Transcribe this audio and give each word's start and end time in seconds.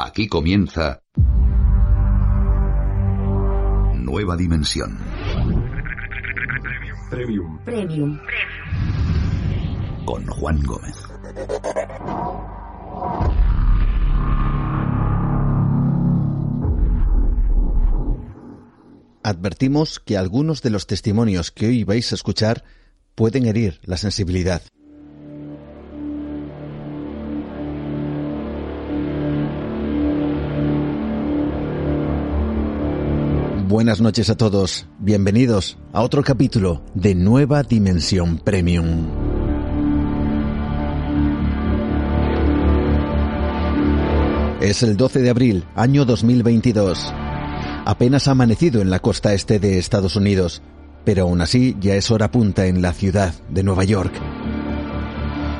Aquí 0.00 0.28
comienza 0.28 1.02
Nueva 3.96 4.36
Dimensión. 4.36 4.96
Premium. 7.10 7.58
Premium. 7.64 8.20
Con 10.04 10.24
Juan 10.28 10.62
Gómez. 10.62 10.94
Advertimos 19.24 19.98
que 19.98 20.16
algunos 20.16 20.62
de 20.62 20.70
los 20.70 20.86
testimonios 20.86 21.50
que 21.50 21.66
hoy 21.66 21.82
vais 21.82 22.12
a 22.12 22.14
escuchar 22.14 22.62
pueden 23.16 23.46
herir 23.46 23.80
la 23.82 23.96
sensibilidad. 23.96 24.62
Buenas 33.68 34.00
noches 34.00 34.30
a 34.30 34.34
todos, 34.34 34.86
bienvenidos 34.98 35.76
a 35.92 36.00
otro 36.00 36.24
capítulo 36.24 36.80
de 36.94 37.14
Nueva 37.14 37.62
Dimensión 37.62 38.38
Premium. 38.38 39.10
Es 44.62 44.82
el 44.82 44.96
12 44.96 45.20
de 45.20 45.28
abril, 45.28 45.64
año 45.74 46.06
2022. 46.06 47.12
Apenas 47.84 48.26
ha 48.26 48.30
amanecido 48.30 48.80
en 48.80 48.88
la 48.88 49.00
costa 49.00 49.34
este 49.34 49.58
de 49.58 49.76
Estados 49.76 50.16
Unidos, 50.16 50.62
pero 51.04 51.24
aún 51.24 51.42
así 51.42 51.76
ya 51.78 51.94
es 51.94 52.10
hora 52.10 52.30
punta 52.30 52.68
en 52.68 52.80
la 52.80 52.94
ciudad 52.94 53.34
de 53.50 53.64
Nueva 53.64 53.84
York. 53.84 54.14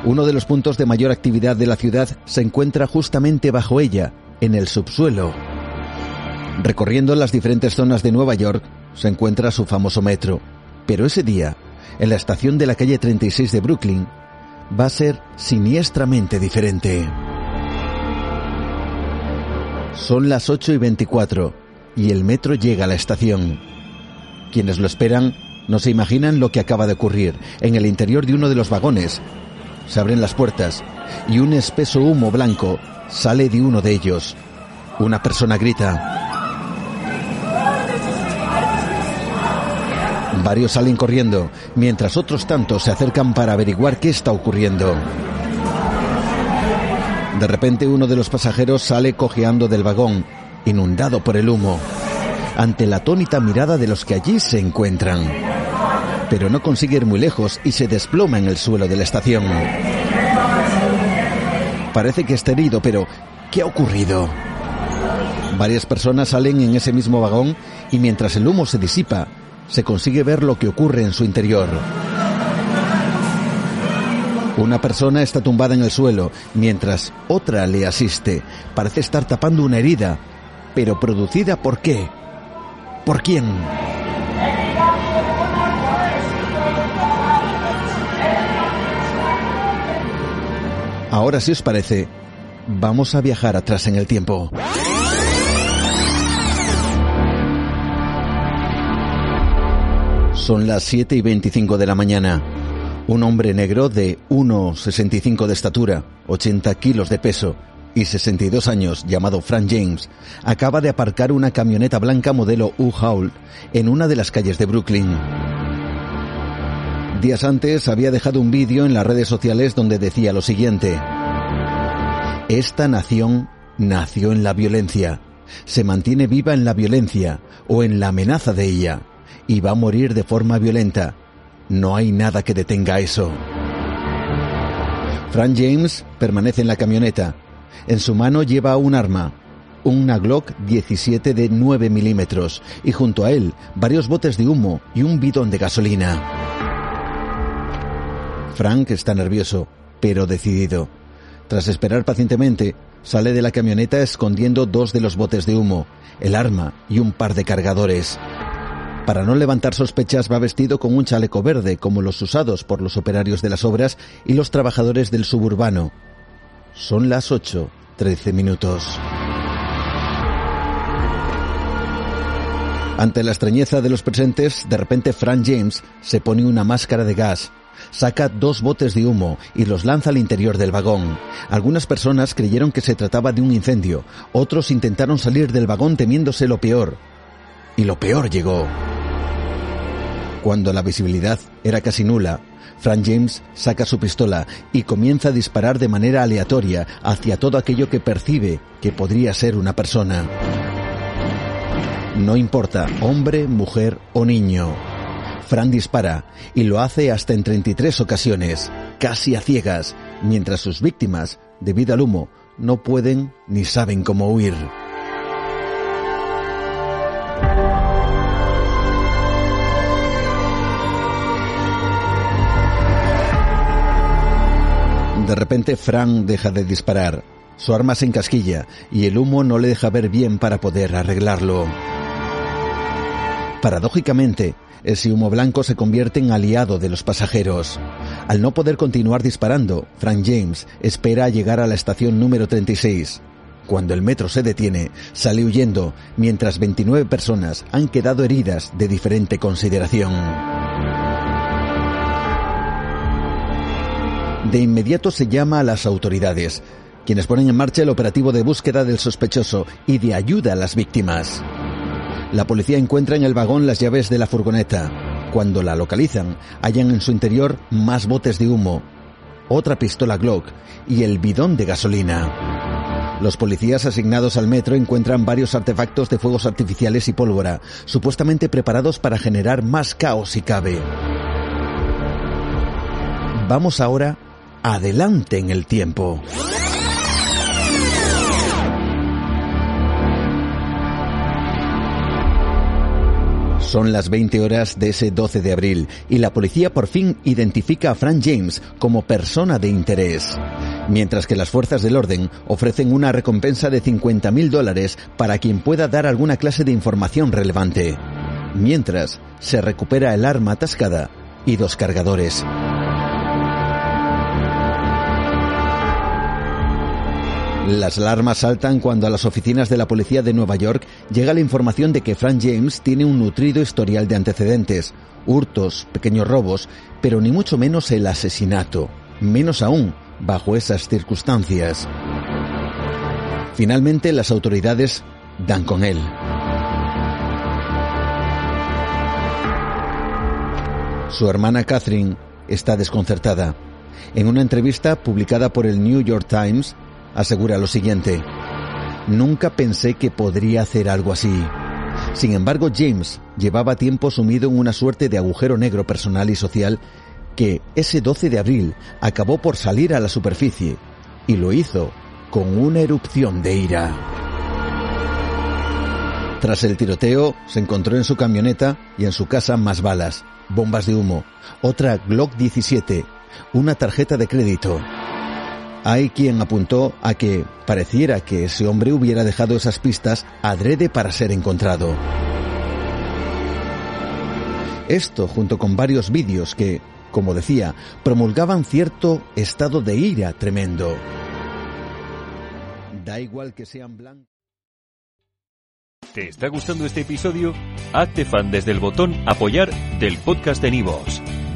Uno 0.03 0.25
de 0.25 0.33
los 0.33 0.45
puntos 0.45 0.79
de 0.79 0.87
mayor 0.87 1.11
actividad 1.11 1.55
de 1.55 1.67
la 1.67 1.75
ciudad 1.75 2.09
se 2.25 2.41
encuentra 2.41 2.87
justamente 2.87 3.51
bajo 3.51 3.79
ella, 3.79 4.13
en 4.41 4.55
el 4.55 4.67
subsuelo. 4.67 5.31
Recorriendo 6.63 7.15
las 7.15 7.31
diferentes 7.31 7.75
zonas 7.75 8.03
de 8.03 8.11
Nueva 8.11 8.35
York 8.35 8.63
se 8.93 9.07
encuentra 9.07 9.49
su 9.51 9.65
famoso 9.65 10.01
metro, 10.01 10.41
pero 10.85 11.05
ese 11.05 11.23
día, 11.23 11.55
en 11.99 12.09
la 12.09 12.15
estación 12.15 12.57
de 12.57 12.65
la 12.65 12.75
calle 12.75 12.97
36 12.97 13.51
de 13.51 13.61
Brooklyn, 13.61 14.07
va 14.77 14.85
a 14.85 14.89
ser 14.89 15.21
siniestramente 15.37 16.37
diferente. 16.39 17.07
Son 19.93 20.27
las 20.27 20.49
8 20.49 20.73
y 20.73 20.77
24 20.77 21.53
y 21.95 22.11
el 22.11 22.23
metro 22.23 22.55
llega 22.55 22.85
a 22.85 22.87
la 22.87 22.95
estación. 22.95 23.59
Quienes 24.51 24.79
lo 24.79 24.87
esperan 24.87 25.35
no 25.67 25.79
se 25.79 25.91
imaginan 25.91 26.39
lo 26.39 26.51
que 26.51 26.59
acaba 26.59 26.87
de 26.87 26.93
ocurrir. 26.93 27.35
En 27.61 27.75
el 27.75 27.85
interior 27.85 28.25
de 28.25 28.33
uno 28.33 28.49
de 28.49 28.55
los 28.55 28.69
vagones 28.69 29.21
se 29.87 29.99
abren 29.99 30.19
las 30.19 30.33
puertas 30.33 30.83
y 31.29 31.39
un 31.39 31.53
espeso 31.53 32.01
humo 32.01 32.31
blanco 32.31 32.79
sale 33.07 33.49
de 33.49 33.61
uno 33.61 33.81
de 33.81 33.91
ellos. 33.91 34.35
Una 34.99 35.23
persona 35.23 35.57
grita. 35.57 36.18
Varios 40.43 40.73
salen 40.73 40.95
corriendo, 40.95 41.49
mientras 41.75 42.17
otros 42.17 42.47
tantos 42.47 42.83
se 42.83 42.91
acercan 42.91 43.33
para 43.33 43.53
averiguar 43.53 43.99
qué 43.99 44.09
está 44.09 44.31
ocurriendo. 44.31 44.95
De 47.39 47.47
repente 47.47 47.87
uno 47.87 48.07
de 48.07 48.15
los 48.15 48.29
pasajeros 48.29 48.81
sale 48.81 49.13
cojeando 49.13 49.67
del 49.67 49.83
vagón, 49.83 50.25
inundado 50.65 51.23
por 51.23 51.37
el 51.37 51.49
humo, 51.49 51.79
ante 52.57 52.85
la 52.85 52.97
atónita 52.97 53.39
mirada 53.39 53.77
de 53.77 53.87
los 53.87 54.03
que 54.03 54.15
allí 54.15 54.39
se 54.39 54.59
encuentran. 54.59 55.25
Pero 56.29 56.49
no 56.49 56.61
consigue 56.61 56.97
ir 56.97 57.05
muy 57.05 57.19
lejos 57.19 57.59
y 57.63 57.71
se 57.71 57.87
desploma 57.87 58.37
en 58.37 58.47
el 58.47 58.57
suelo 58.57 58.87
de 58.87 58.95
la 58.97 59.03
estación. 59.03 59.43
Parece 61.93 62.23
que 62.23 62.33
está 62.33 62.51
herido, 62.51 62.81
pero 62.81 63.07
¿qué 63.51 63.61
ha 63.61 63.65
ocurrido? 63.65 64.29
Varias 65.57 65.85
personas 65.85 66.29
salen 66.29 66.61
en 66.61 66.75
ese 66.75 66.93
mismo 66.93 67.19
vagón 67.19 67.55
y 67.91 67.99
mientras 67.99 68.35
el 68.35 68.47
humo 68.47 68.65
se 68.65 68.77
disipa, 68.77 69.27
se 69.69 69.83
consigue 69.83 70.23
ver 70.23 70.43
lo 70.43 70.57
que 70.57 70.67
ocurre 70.67 71.03
en 71.03 71.13
su 71.13 71.23
interior. 71.23 71.67
Una 74.57 74.81
persona 74.81 75.21
está 75.21 75.41
tumbada 75.41 75.73
en 75.73 75.83
el 75.83 75.91
suelo, 75.91 76.31
mientras 76.53 77.13
otra 77.29 77.65
le 77.65 77.87
asiste. 77.87 78.43
Parece 78.75 78.99
estar 78.99 79.25
tapando 79.25 79.63
una 79.63 79.77
herida. 79.77 80.19
Pero 80.75 80.99
producida 80.99 81.55
por 81.61 81.79
qué? 81.79 82.09
¿Por 83.05 83.21
quién? 83.23 83.45
Ahora, 91.11 91.39
si 91.39 91.51
os 91.51 91.61
parece, 91.61 92.07
vamos 92.67 93.15
a 93.15 93.21
viajar 93.21 93.55
atrás 93.55 93.87
en 93.87 93.95
el 93.95 94.07
tiempo. 94.07 94.51
Son 100.49 100.65
las 100.65 100.81
7 100.81 101.15
y 101.15 101.21
25 101.21 101.77
de 101.77 101.85
la 101.85 101.93
mañana. 101.93 102.41
Un 103.05 103.21
hombre 103.21 103.53
negro 103.53 103.87
de 103.87 104.17
1,65 104.31 105.45
de 105.45 105.53
estatura, 105.53 106.03
80 106.25 106.73
kilos 106.73 107.07
de 107.09 107.19
peso 107.19 107.55
y 107.93 108.05
62 108.05 108.67
años, 108.67 109.05
llamado 109.07 109.41
Frank 109.41 109.67
James, 109.69 110.09
acaba 110.43 110.81
de 110.81 110.89
aparcar 110.89 111.31
una 111.31 111.51
camioneta 111.51 111.99
blanca 111.99 112.33
modelo 112.33 112.73
U-Haul 112.79 113.31
en 113.73 113.89
una 113.89 114.07
de 114.07 114.15
las 114.15 114.31
calles 114.31 114.57
de 114.57 114.65
Brooklyn. 114.65 115.15
Días 117.21 117.43
antes 117.43 117.87
había 117.87 118.09
dejado 118.09 118.41
un 118.41 118.49
vídeo 118.49 118.87
en 118.87 118.95
las 118.95 119.05
redes 119.05 119.27
sociales 119.27 119.75
donde 119.75 119.99
decía 119.99 120.33
lo 120.33 120.41
siguiente. 120.41 120.99
Esta 122.49 122.87
nación 122.87 123.47
nació 123.77 124.31
en 124.31 124.41
la 124.43 124.53
violencia, 124.53 125.21
se 125.65 125.83
mantiene 125.83 126.25
viva 126.25 126.55
en 126.55 126.65
la 126.65 126.73
violencia 126.73 127.39
o 127.67 127.83
en 127.83 127.99
la 127.99 128.07
amenaza 128.07 128.51
de 128.51 128.65
ella 128.65 129.01
y 129.47 129.61
va 129.61 129.71
a 129.71 129.75
morir 129.75 130.13
de 130.13 130.23
forma 130.23 130.59
violenta. 130.59 131.15
No 131.69 131.95
hay 131.95 132.11
nada 132.11 132.43
que 132.43 132.53
detenga 132.53 132.99
eso. 132.99 133.31
Frank 135.31 135.55
James 135.55 136.05
permanece 136.17 136.61
en 136.61 136.67
la 136.67 136.75
camioneta. 136.75 137.35
En 137.87 137.99
su 137.99 138.15
mano 138.15 138.43
lleva 138.43 138.75
un 138.77 138.95
arma, 138.95 139.31
una 139.83 140.17
Glock 140.17 140.51
17 140.65 141.33
de 141.33 141.49
9 141.49 141.89
milímetros, 141.89 142.61
y 142.83 142.91
junto 142.91 143.25
a 143.25 143.31
él 143.31 143.53
varios 143.75 144.07
botes 144.07 144.37
de 144.37 144.47
humo 144.47 144.81
y 144.95 145.03
un 145.03 145.19
bidón 145.19 145.51
de 145.51 145.57
gasolina. 145.57 146.21
Frank 148.55 148.91
está 148.91 149.13
nervioso, 149.13 149.67
pero 149.99 150.25
decidido. 150.25 150.89
Tras 151.47 151.67
esperar 151.67 152.05
pacientemente, 152.05 152.75
sale 153.03 153.31
de 153.33 153.41
la 153.41 153.51
camioneta 153.51 154.01
escondiendo 154.01 154.65
dos 154.65 154.93
de 154.93 155.01
los 155.01 155.15
botes 155.15 155.45
de 155.45 155.55
humo, 155.55 155.87
el 156.19 156.35
arma 156.35 156.73
y 156.89 156.99
un 156.99 157.11
par 157.11 157.33
de 157.33 157.45
cargadores. 157.45 158.19
Para 159.09 159.23
no 159.23 159.33
levantar 159.33 159.73
sospechas 159.73 160.31
va 160.31 160.37
vestido 160.37 160.79
con 160.79 160.95
un 160.95 161.03
chaleco 161.03 161.41
verde, 161.41 161.77
como 161.77 162.03
los 162.03 162.21
usados 162.21 162.63
por 162.63 162.79
los 162.79 162.95
operarios 162.95 163.41
de 163.41 163.49
las 163.49 163.65
obras 163.65 163.97
y 164.23 164.33
los 164.33 164.51
trabajadores 164.51 165.09
del 165.09 165.25
suburbano. 165.25 165.91
Son 166.75 167.09
las 167.09 167.31
8, 167.31 167.71
13 167.95 168.33
minutos. 168.33 168.99
Ante 172.99 173.23
la 173.23 173.31
extrañeza 173.31 173.81
de 173.81 173.89
los 173.89 174.03
presentes, 174.03 174.67
de 174.69 174.77
repente 174.77 175.11
Frank 175.11 175.43
James 175.43 175.81
se 176.01 176.21
pone 176.21 176.45
una 176.45 176.63
máscara 176.63 177.03
de 177.03 177.15
gas, 177.15 177.51
saca 177.89 178.29
dos 178.29 178.61
botes 178.61 178.93
de 178.93 179.07
humo 179.07 179.39
y 179.55 179.65
los 179.65 179.85
lanza 179.85 180.11
al 180.11 180.19
interior 180.19 180.59
del 180.59 180.71
vagón. 180.71 181.17
Algunas 181.49 181.87
personas 181.87 182.35
creyeron 182.35 182.71
que 182.71 182.81
se 182.81 182.93
trataba 182.93 183.31
de 183.31 183.41
un 183.41 183.51
incendio, 183.51 184.03
otros 184.33 184.69
intentaron 184.69 185.17
salir 185.17 185.51
del 185.51 185.65
vagón 185.65 185.97
temiéndose 185.97 186.47
lo 186.47 186.59
peor. 186.59 186.95
Y 187.75 187.85
lo 187.85 187.99
peor 187.99 188.29
llegó. 188.29 188.67
Cuando 190.43 190.71
la 190.71 190.81
visibilidad 190.81 191.39
era 191.63 191.81
casi 191.81 192.03
nula, 192.03 192.39
Frank 192.79 193.03
James 193.05 193.43
saca 193.53 193.85
su 193.85 193.99
pistola 193.99 194.47
y 194.71 194.83
comienza 194.83 195.29
a 195.29 195.33
disparar 195.33 195.79
de 195.79 195.89
manera 195.89 196.23
aleatoria 196.23 196.87
hacia 197.03 197.37
todo 197.37 197.57
aquello 197.57 197.89
que 197.89 197.99
percibe 197.99 198.59
que 198.81 198.93
podría 198.93 199.33
ser 199.33 199.57
una 199.57 199.75
persona. 199.75 200.25
No 202.17 202.37
importa, 202.37 202.87
hombre, 203.01 203.47
mujer 203.47 203.99
o 204.13 204.25
niño. 204.25 204.75
Frank 205.47 205.71
dispara 205.71 206.25
y 206.53 206.63
lo 206.63 206.79
hace 206.79 207.11
hasta 207.11 207.33
en 207.33 207.43
33 207.43 207.99
ocasiones, 208.01 208.71
casi 208.99 209.35
a 209.35 209.41
ciegas, 209.41 209.95
mientras 210.21 210.61
sus 210.61 210.81
víctimas, 210.81 211.39
debido 211.59 211.93
al 211.93 212.01
humo, 212.01 212.29
no 212.57 212.83
pueden 212.83 213.33
ni 213.47 213.65
saben 213.65 214.03
cómo 214.03 214.29
huir. 214.29 214.53
De 225.29 225.35
repente 225.35 225.75
Frank 225.75 226.25
deja 226.25 226.49
de 226.49 226.65
disparar. 226.65 227.23
Su 227.55 227.75
arma 227.75 227.93
se 227.93 228.03
encasquilla 228.03 228.65
y 228.91 229.05
el 229.05 229.15
humo 229.15 229.43
no 229.43 229.59
le 229.59 229.67
deja 229.67 229.91
ver 229.91 230.09
bien 230.09 230.39
para 230.39 230.59
poder 230.59 230.95
arreglarlo. 230.95 231.67
Paradójicamente, 233.61 234.55
ese 234.83 235.11
humo 235.11 235.29
blanco 235.29 235.61
se 235.61 235.75
convierte 235.75 236.19
en 236.19 236.31
aliado 236.31 236.79
de 236.79 236.89
los 236.89 237.03
pasajeros. 237.03 237.79
Al 238.27 238.41
no 238.41 238.55
poder 238.55 238.75
continuar 238.75 239.21
disparando, 239.21 239.85
Frank 239.99 240.25
James 240.25 240.65
espera 240.81 241.29
llegar 241.29 241.59
a 241.59 241.67
la 241.67 241.75
estación 241.75 242.19
número 242.19 242.47
36. 242.47 243.21
Cuando 243.67 243.93
el 243.93 244.01
metro 244.01 244.29
se 244.29 244.41
detiene, 244.41 244.89
sale 245.13 245.45
huyendo, 245.45 245.93
mientras 246.17 246.57
29 246.57 247.05
personas 247.05 247.65
han 247.71 247.87
quedado 247.87 248.23
heridas 248.23 248.73
de 248.79 248.87
diferente 248.87 249.37
consideración. 249.37 250.68
De 254.51 254.59
inmediato 254.59 255.11
se 255.11 255.27
llama 255.27 255.59
a 255.59 255.63
las 255.63 255.85
autoridades, 255.85 256.63
quienes 257.05 257.27
ponen 257.27 257.49
en 257.49 257.55
marcha 257.55 257.83
el 257.83 257.89
operativo 257.89 258.31
de 258.31 258.41
búsqueda 258.41 258.83
del 258.83 258.97
sospechoso 258.97 259.67
y 259.85 259.99
de 259.99 260.15
ayuda 260.15 260.53
a 260.53 260.55
las 260.55 260.73
víctimas. 260.73 261.43
La 262.33 262.47
policía 262.47 262.79
encuentra 262.79 263.15
en 263.15 263.23
el 263.23 263.35
vagón 263.35 263.67
las 263.67 263.79
llaves 263.79 264.09
de 264.09 264.17
la 264.17 264.25
furgoneta. 264.25 265.29
Cuando 265.31 265.61
la 265.61 265.75
localizan, 265.75 266.35
hallan 266.63 266.89
en 266.89 266.99
su 266.99 267.11
interior 267.11 267.59
más 267.69 268.07
botes 268.07 268.39
de 268.39 268.47
humo, 268.47 268.81
otra 269.49 269.77
pistola 269.77 270.17
Glock 270.17 270.45
y 270.87 271.03
el 271.03 271.19
bidón 271.19 271.55
de 271.55 271.65
gasolina. 271.65 273.19
Los 273.21 273.37
policías 273.37 273.85
asignados 273.85 274.35
al 274.35 274.47
metro 274.47 274.75
encuentran 274.75 275.25
varios 275.25 275.53
artefactos 275.53 276.09
de 276.09 276.17
fuegos 276.17 276.47
artificiales 276.47 277.07
y 277.07 277.13
pólvora, 277.13 277.61
supuestamente 277.85 278.49
preparados 278.49 278.97
para 278.97 279.19
generar 279.19 279.61
más 279.61 279.93
caos 279.93 280.31
si 280.31 280.41
cabe. 280.41 280.81
Vamos 283.47 283.79
ahora 283.79 284.17
adelante 284.63 285.37
en 285.37 285.49
el 285.49 285.65
tiempo. 285.65 286.21
Son 293.69 293.91
las 293.91 294.09
20 294.09 294.41
horas 294.41 294.79
de 294.79 294.89
ese 294.89 295.11
12 295.11 295.41
de 295.41 295.51
abril 295.51 295.87
y 296.09 296.17
la 296.17 296.33
policía 296.33 296.73
por 296.73 296.87
fin 296.87 297.17
identifica 297.23 297.91
a 297.91 297.95
Frank 297.95 298.19
James 298.23 298.63
como 298.79 299.03
persona 299.03 299.59
de 299.59 299.67
interés. 299.67 300.37
Mientras 300.89 301.27
que 301.27 301.35
las 301.35 301.51
fuerzas 301.51 301.83
del 301.83 301.95
orden 301.95 302.31
ofrecen 302.47 302.91
una 302.91 303.11
recompensa 303.11 303.69
de 303.69 303.83
50.000 303.83 304.49
dólares 304.49 304.97
para 305.17 305.37
quien 305.37 305.59
pueda 305.59 305.87
dar 305.87 306.07
alguna 306.07 306.37
clase 306.37 306.63
de 306.63 306.71
información 306.71 307.31
relevante. 307.31 307.95
Mientras, 308.55 309.19
se 309.39 309.61
recupera 309.61 310.15
el 310.15 310.25
arma 310.25 310.53
atascada 310.53 311.11
y 311.45 311.55
dos 311.55 311.75
cargadores. 311.75 312.43
Las 317.67 317.97
alarmas 317.97 318.39
saltan 318.39 318.79
cuando 318.79 319.05
a 319.05 319.09
las 319.09 319.25
oficinas 319.25 319.69
de 319.69 319.77
la 319.77 319.87
policía 319.87 320.21
de 320.21 320.33
Nueva 320.33 320.55
York 320.55 320.85
llega 321.11 321.33
la 321.33 321.39
información 321.39 321.93
de 321.93 322.01
que 322.01 322.15
Frank 322.15 322.39
James 322.41 322.81
tiene 322.81 323.05
un 323.05 323.19
nutrido 323.19 323.61
historial 323.61 324.07
de 324.07 324.15
antecedentes, 324.15 324.93
hurtos, 325.27 325.87
pequeños 325.91 326.27
robos, 326.27 326.67
pero 327.01 327.21
ni 327.21 327.31
mucho 327.31 327.57
menos 327.57 327.91
el 327.91 328.07
asesinato, 328.07 328.89
menos 329.21 329.61
aún 329.61 329.93
bajo 330.19 330.55
esas 330.55 330.87
circunstancias. 330.87 331.87
Finalmente 333.53 334.13
las 334.13 334.31
autoridades 334.31 335.03
dan 335.45 335.63
con 335.63 335.83
él. 335.83 335.99
Su 341.09 341.29
hermana 341.29 341.63
Catherine 341.63 342.15
está 342.47 342.77
desconcertada. 342.77 343.55
En 344.15 344.27
una 344.27 344.41
entrevista 344.41 344.95
publicada 344.95 345.51
por 345.51 345.65
el 345.65 345.83
New 345.83 346.01
York 346.01 346.25
Times, 346.27 346.75
asegura 347.15 347.57
lo 347.57 347.67
siguiente. 347.67 348.23
Nunca 349.07 349.49
pensé 349.49 349.95
que 349.95 350.11
podría 350.11 350.61
hacer 350.61 350.89
algo 350.89 351.11
así. 351.11 351.43
Sin 352.13 352.33
embargo, 352.33 352.69
James 352.73 353.19
llevaba 353.37 353.75
tiempo 353.75 354.11
sumido 354.11 354.49
en 354.49 354.57
una 354.57 354.73
suerte 354.73 355.09
de 355.09 355.17
agujero 355.17 355.57
negro 355.57 355.85
personal 355.85 356.29
y 356.29 356.35
social 356.35 356.79
que 357.35 357.61
ese 357.75 358.01
12 358.01 358.29
de 358.29 358.39
abril 358.39 358.75
acabó 359.01 359.37
por 359.37 359.55
salir 359.55 359.93
a 359.93 359.99
la 359.99 360.09
superficie 360.09 360.77
y 361.27 361.37
lo 361.37 361.53
hizo 361.53 361.91
con 362.29 362.57
una 362.57 362.79
erupción 362.79 363.41
de 363.41 363.55
ira. 363.55 363.95
Tras 366.41 366.63
el 366.63 366.77
tiroteo, 366.77 367.35
se 367.47 367.59
encontró 367.59 367.97
en 367.97 368.03
su 368.03 368.15
camioneta 368.15 368.77
y 368.97 369.05
en 369.05 369.11
su 369.11 369.25
casa 369.25 369.57
más 369.57 369.81
balas, 369.81 370.23
bombas 370.47 370.85
de 370.85 370.95
humo, 370.95 371.25
otra 371.61 371.97
Glock 371.97 372.35
17, 372.35 373.05
una 373.53 373.75
tarjeta 373.75 374.15
de 374.15 374.27
crédito, 374.27 374.79
hay 375.83 376.09
quien 376.09 376.41
apuntó 376.41 376.93
a 377.01 377.13
que 377.13 377.45
pareciera 377.65 378.19
que 378.21 378.45
ese 378.45 378.67
hombre 378.67 378.91
hubiera 378.91 379.23
dejado 379.23 379.55
esas 379.55 379.79
pistas 379.79 380.25
adrede 380.41 380.89
para 380.89 381.11
ser 381.11 381.31
encontrado. 381.31 381.95
Esto 384.87 385.27
junto 385.27 385.57
con 385.57 385.75
varios 385.75 386.09
vídeos 386.09 386.55
que, 386.55 386.81
como 387.11 387.33
decía, 387.33 387.75
promulgaban 388.03 388.65
cierto 388.65 389.21
estado 389.35 389.81
de 389.81 389.95
ira 389.95 390.33
tremendo. 390.33 390.95
Da 393.05 393.19
igual 393.19 393.53
que 393.53 393.65
sean 393.65 393.97
blancos. 393.97 394.27
¿Te 396.13 396.27
está 396.27 396.47
gustando 396.47 396.85
este 396.85 397.01
episodio? 397.01 397.53
Hazte 397.93 398.25
fan 398.25 398.49
desde 398.49 398.71
el 398.71 398.79
botón 398.79 399.13
apoyar 399.27 399.69
del 399.99 400.17
podcast 400.17 400.61
de 400.61 400.71
Nivos. 400.71 401.21